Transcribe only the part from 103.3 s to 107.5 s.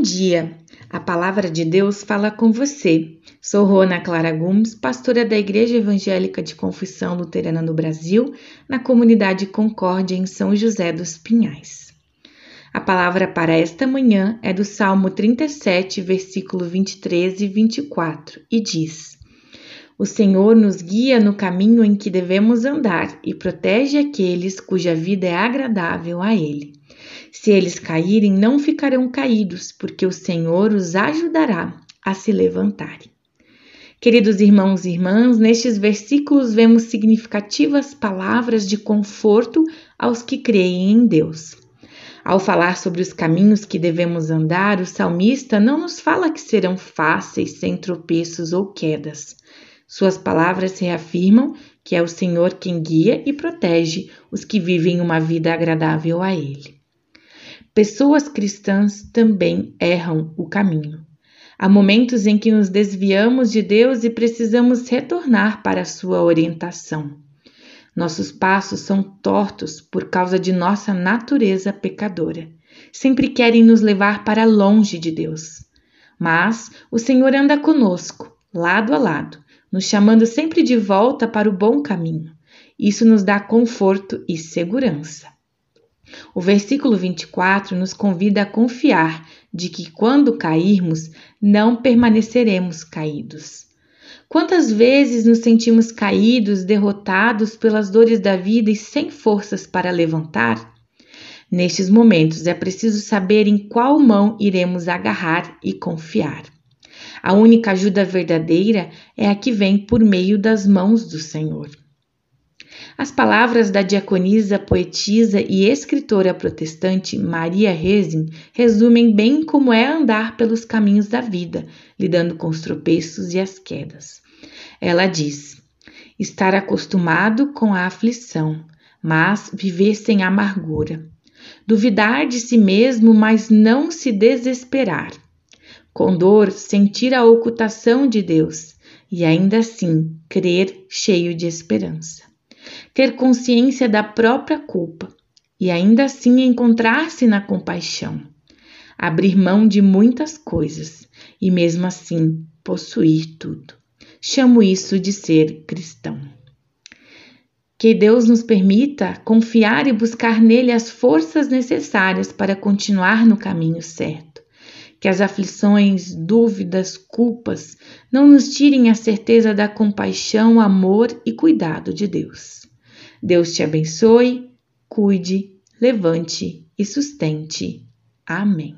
em qual mão iremos agarrar e confiar. A